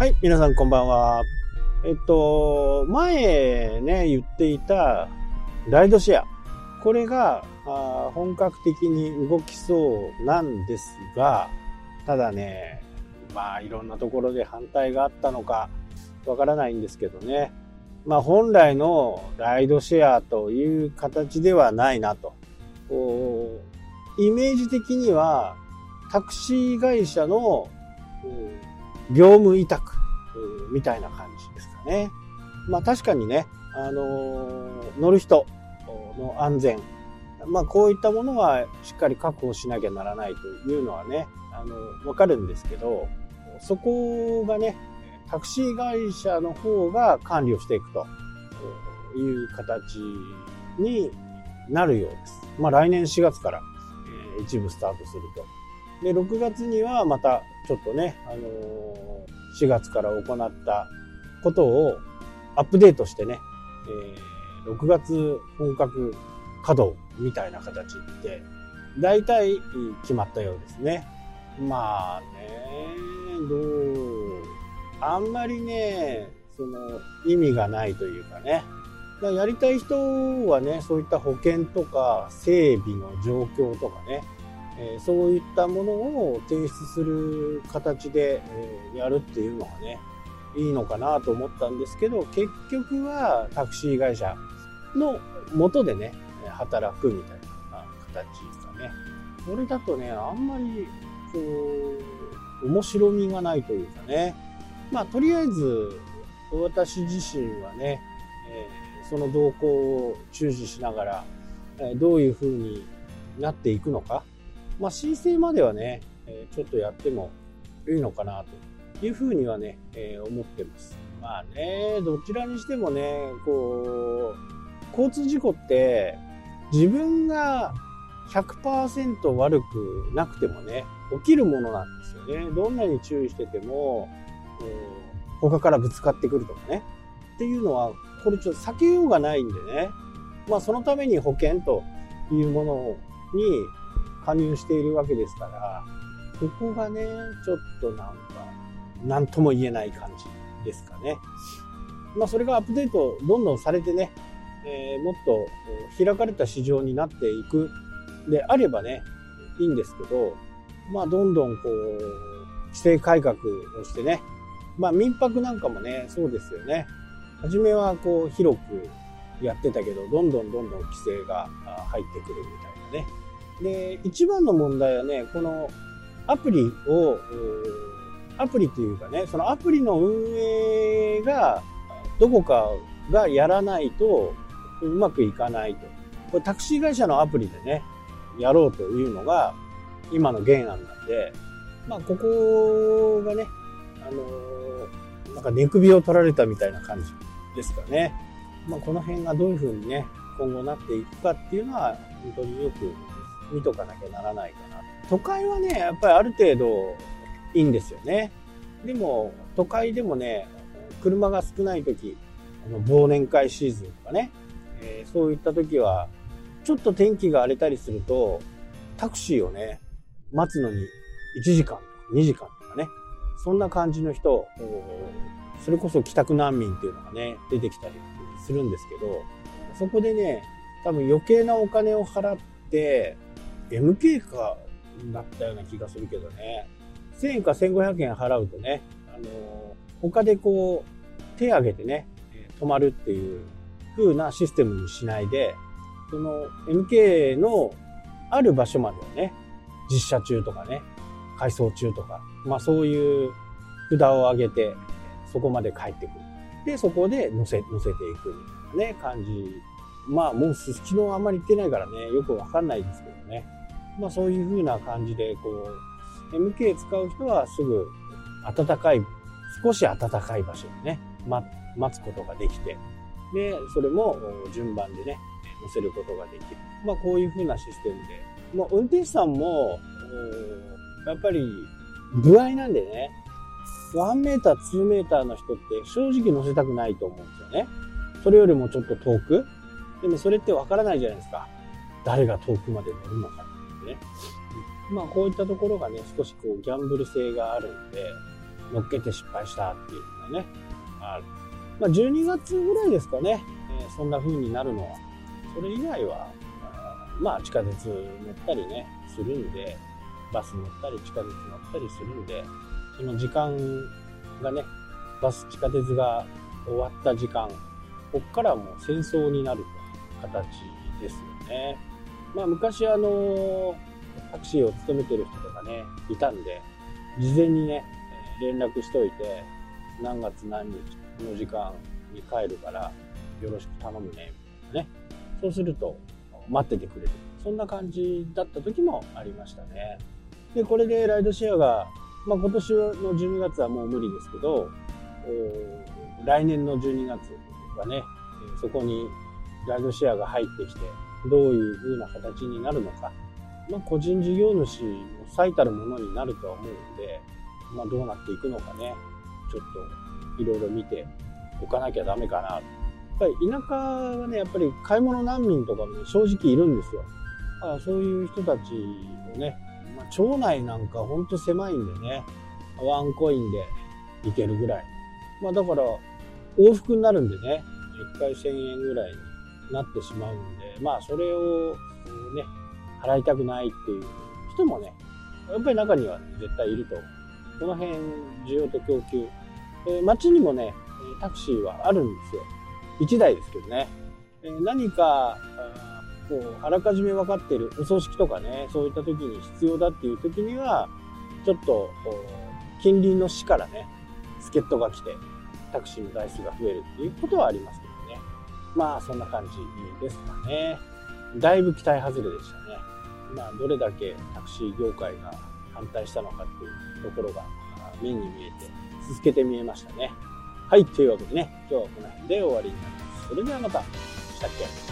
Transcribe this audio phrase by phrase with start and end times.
[0.00, 1.24] はい、皆さんこんばんは。
[1.84, 5.10] えっと、前ね、言っていた
[5.68, 6.24] ライドシェア。
[6.82, 11.50] これがあ本格的に動きそうなんですが、
[12.06, 12.82] ただね、
[13.34, 15.68] まあいろんなところで反対があったのか
[16.24, 17.52] わからないんですけどね。
[18.06, 22.32] まあ本来のライドシェアという形ではないなと。
[24.18, 25.56] イメージ的には
[26.10, 27.68] タクシー会社の
[29.12, 29.92] 業務委託
[30.70, 32.10] みたいな感じですかね。
[32.68, 35.46] まあ確かにね、あのー、乗る人
[36.18, 36.78] の安全、
[37.46, 41.76] まあこういったものはしっかり確保しなきゃならないというのはね、あの、
[42.08, 43.08] わかるんですけど、
[43.60, 44.76] そこがね、
[45.28, 48.06] タクシー会社の方が管理をしていくと
[49.16, 49.96] いう形
[50.78, 51.10] に
[51.68, 52.40] なるようです。
[52.58, 53.60] まあ来年4月から、
[54.38, 55.59] え一部スタートすると。
[56.02, 60.88] で、6月にはまたちょっとね、あのー、4月から行った
[61.42, 61.98] ことを
[62.56, 63.38] アップデートしてね、
[64.66, 66.14] えー、6月本格
[66.64, 68.42] 稼働みたいな形で、
[68.98, 69.60] 大体
[70.02, 71.06] 決まったようですね。
[71.58, 72.26] まあね、
[73.48, 74.42] どう、
[75.00, 78.62] あんまりね、その意味がないというかね。
[79.22, 84.22] だからやりたい人はね、そういった保険とか整備の状況とかね、
[84.80, 88.42] え、そういったものを提出する形で、
[88.94, 89.98] え、やるっていうのがね、
[90.56, 94.34] いいのかなと思ったんですけど、結局はタクシー会社
[94.96, 95.18] の
[95.54, 96.12] 元でね、
[96.48, 98.90] 働くみたいな形ですかね。
[99.46, 100.86] これだとね、あんまり、
[101.32, 101.38] こ
[102.62, 104.34] う、面白みがないというかね。
[104.90, 106.00] まあ、とりあえず、
[106.52, 108.00] 私自身はね、
[108.48, 108.66] え、
[109.08, 111.24] その動向を注視しながら、
[111.78, 112.86] え、どういう風に
[113.38, 114.24] なっていくのか。
[114.80, 116.00] まあ、申請まではね、
[116.54, 117.30] ちょっとやっても
[117.86, 118.44] いいのかな
[118.98, 120.98] という風にはね、え思ってます。
[121.20, 123.02] まあね、どちらにしてもね、
[123.44, 126.18] こう、交通事故って
[126.72, 127.74] 自分が
[128.30, 130.86] 100%悪くなくてもね、
[131.18, 132.50] 起きるものなんですよね。
[132.50, 134.08] どんなに注意してても、
[135.42, 136.82] 他からぶつかってくるとかね。
[137.34, 137.92] っていうのは、
[138.24, 139.90] これちょっと避けようがないんでね。
[140.48, 141.82] まあそのために保険と
[142.32, 142.96] いうもの
[143.34, 143.44] に
[144.24, 145.84] 加入しているわけですから、
[146.38, 147.06] ここがね、
[147.44, 148.14] ちょっとなんか、
[149.04, 151.16] なんとも言えない感じですかね。
[152.16, 154.10] まあそれがアップデートどんどんされてね、
[154.66, 157.70] えー、もっと開かれた市場になっていく
[158.28, 159.02] であればね、
[159.58, 160.36] いいんですけど、
[160.92, 162.02] まあ、どんどんこう、
[162.68, 163.38] 規制改革を
[163.84, 164.20] してね、
[164.78, 166.86] まあ、民泊なんかもね、そうですよね。
[167.40, 168.88] 初めはこう、広く
[169.44, 171.48] やってたけど、どんどんどんどん規制が
[171.88, 172.46] 入ってくるみ
[172.92, 173.19] たいなね。
[173.62, 175.68] で、一番の問題はね、この
[176.26, 177.18] アプリを、
[178.38, 181.62] アプリというかね、そのアプリの運営が、
[182.18, 182.68] どこか
[183.10, 184.34] がやらないと
[184.82, 185.86] うまくいかないと。
[186.30, 187.82] これタクシー会社のアプリでね、
[188.38, 189.54] やろうというのが、
[190.12, 191.32] 今の原案なんで、
[191.88, 193.46] まあ、ここがね、
[194.06, 197.12] あのー、なんか寝首を取られたみたいな感じ
[197.56, 198.12] ですかね。
[198.68, 200.06] まあ、この辺がどういうふうにね、
[200.38, 202.92] 今後なっていくかっていうのは、本当によく
[203.52, 204.82] 見とかなきゃならないかな。
[205.08, 206.96] 都会はね、やっぱりある程度
[207.54, 208.30] いいんですよね。
[208.84, 210.46] でも、都会でもね、
[211.02, 212.16] 車が少ない時、
[212.66, 214.30] あの忘年会シーズンとかね、
[214.80, 216.08] えー、そういった時は、
[216.64, 218.40] ちょっと天気が荒れたりすると、
[218.96, 219.80] タクシーをね、
[220.32, 220.76] 待つのに
[221.40, 221.82] 1時間とか
[222.14, 222.86] 2時間とかね、
[223.42, 224.46] そんな感じの人、
[225.64, 227.94] それこそ帰宅難民っていうのがね、出てきたり
[228.46, 229.22] するんですけど、
[229.78, 230.42] そこでね、
[230.84, 232.38] 多分余計なお金を払っ
[232.70, 233.16] て、
[233.70, 234.56] MK か
[235.12, 236.68] だったような気がするけどね、
[237.20, 238.82] 1000円か1500円払うとね、
[239.14, 242.06] あの、他でこう、手挙げてね、
[242.60, 243.40] 止まるっていう
[243.96, 245.54] 風なシステムにしないで、
[246.10, 247.72] その MK の
[248.30, 249.32] ある場所までをね、
[249.90, 250.82] 実写中とかね、
[251.38, 253.30] 改装中とか、まあそういう
[253.90, 254.74] 札を上げて、
[255.32, 256.20] そこまで帰ってくる。
[256.66, 258.28] で、そこで乗せ、乗せていく
[258.76, 259.28] みたいなね、感じ。
[260.08, 263.46] まあもうすすきのあんまり行ってないからね、よくわかんないですけどね。
[264.00, 265.70] まあそういう風な感じで、こ
[266.32, 267.86] う、MK 使う人はすぐ
[268.56, 269.00] 暖かい、
[269.62, 270.98] 少し暖かい場所にね、
[271.76, 272.76] 待つことができて、
[273.34, 274.16] で、それも
[274.52, 275.18] 順番でね、
[275.62, 276.56] 乗せることができる。
[276.84, 278.24] まあこういう風なシステムで。
[278.54, 279.78] まあ運転手さんも、
[281.06, 281.40] やっぱり
[282.22, 283.10] 具合なんでね、
[283.94, 287.68] 1メーター、2メーターの人って正直乗せたくないと思うんですよね。
[288.22, 289.44] それよりもちょっと遠く。
[290.02, 291.46] でもそれってわからないじゃないですか。
[292.04, 293.44] 誰が遠くまで乗るのか
[293.84, 293.98] ね。
[294.90, 298.04] まあこういったところがね、少しこうギャンブル性があるんで、
[298.72, 300.46] 乗っけて失敗したっていうのがね、
[301.00, 301.24] ある。
[301.80, 303.42] まあ、12月ぐらいですかね、
[303.80, 304.96] えー、そんな風になるのは。
[305.54, 306.28] それ以外は、
[307.20, 309.76] まあ、地下鉄乗ったりね、するんで、
[310.32, 312.44] バス乗ったり地下鉄乗ったりするんで、
[312.96, 313.56] その時間
[314.42, 314.62] がね、
[315.20, 316.26] バス、地下鉄が
[316.66, 317.48] 終わった時間、
[318.12, 319.64] こっからもう戦争になる
[320.20, 320.44] 形
[321.00, 321.89] ですよね。
[322.34, 323.74] まあ昔あの、
[324.32, 326.60] タクシーを務めてる人とかね、いたんで、
[327.18, 327.84] 事前にね、
[328.40, 329.42] 連絡しといて、
[330.02, 330.76] 何月何日、
[331.18, 331.72] この時間
[332.12, 332.92] に帰るから、
[333.42, 334.32] よろしく頼むね、
[334.72, 334.88] みたいなね。
[335.40, 335.96] そうすると、
[336.48, 337.10] 待っててくれる。
[337.42, 339.98] そんな感じだった時もありましたね。
[340.54, 341.86] で、これでライドシェアが、
[342.26, 344.70] まあ今年の12月はもう無理ですけど、
[346.24, 347.20] 来年の12月
[347.78, 348.02] はね、
[348.60, 349.08] そこに
[349.68, 350.80] ライドシェアが入ってきて、
[351.28, 353.12] どういう風な形になるのか、
[353.70, 357.20] まあ、個人事業主の最たるものになるとは思うので、
[357.74, 358.94] まあ、どうなっていくのかね、
[359.50, 361.06] ちょっといろいろ見て
[361.62, 362.48] おかなきゃダメかな。
[362.48, 362.62] やっ
[363.18, 367.04] ぱり田舎はね、やっぱり買い物難民とかも、ね、正直いるんですよ。
[367.62, 368.72] あそういう人たち
[369.34, 369.56] をね、
[369.94, 372.24] まあ、町内なんかほんと狭いんでね、
[372.82, 373.64] ワンコインで
[374.24, 374.84] 行けるぐらい。
[375.42, 375.82] まあだから
[376.58, 377.62] 往復になるんでね、
[378.16, 381.74] 1回1000円ぐらいになってしまうんで、まあそれを
[382.34, 382.44] ね、
[383.02, 384.04] 払いたくないっていう
[384.54, 384.92] 人もね、
[385.50, 386.96] やっぱり中には絶対いると。
[387.58, 387.92] この辺、
[388.46, 389.26] 需要と供給。
[389.86, 390.72] えー、街にもね、
[391.20, 392.42] タクシーはあるんですよ。
[393.00, 393.88] 1台ですけどね。
[394.42, 395.36] えー、何か、
[396.28, 400.88] こう、あらかじめ分かってるお葬式とかね、そういった時に必要だっていう時には、
[401.44, 401.90] ちょっと、
[402.82, 403.86] 近隣の市からね、
[404.40, 405.14] 助っ人が来て、
[405.72, 407.89] タクシーの台数が増えるっていうことはありますけど。
[408.74, 409.58] まあ、そんな感じ
[410.00, 410.78] ですかね。
[411.36, 412.78] だいぶ期待外れでしたね。
[413.34, 415.32] まあ、どれだけタクシー業界が
[415.72, 417.42] 反対したのかっていうところが
[418.02, 418.70] 目に見えて、
[419.08, 420.10] 続けて見えましたね。
[420.68, 423.28] はい、というわけでね、今日はこの辺で終わりになります。
[423.28, 423.80] それではまた。
[423.82, 424.89] したっけ？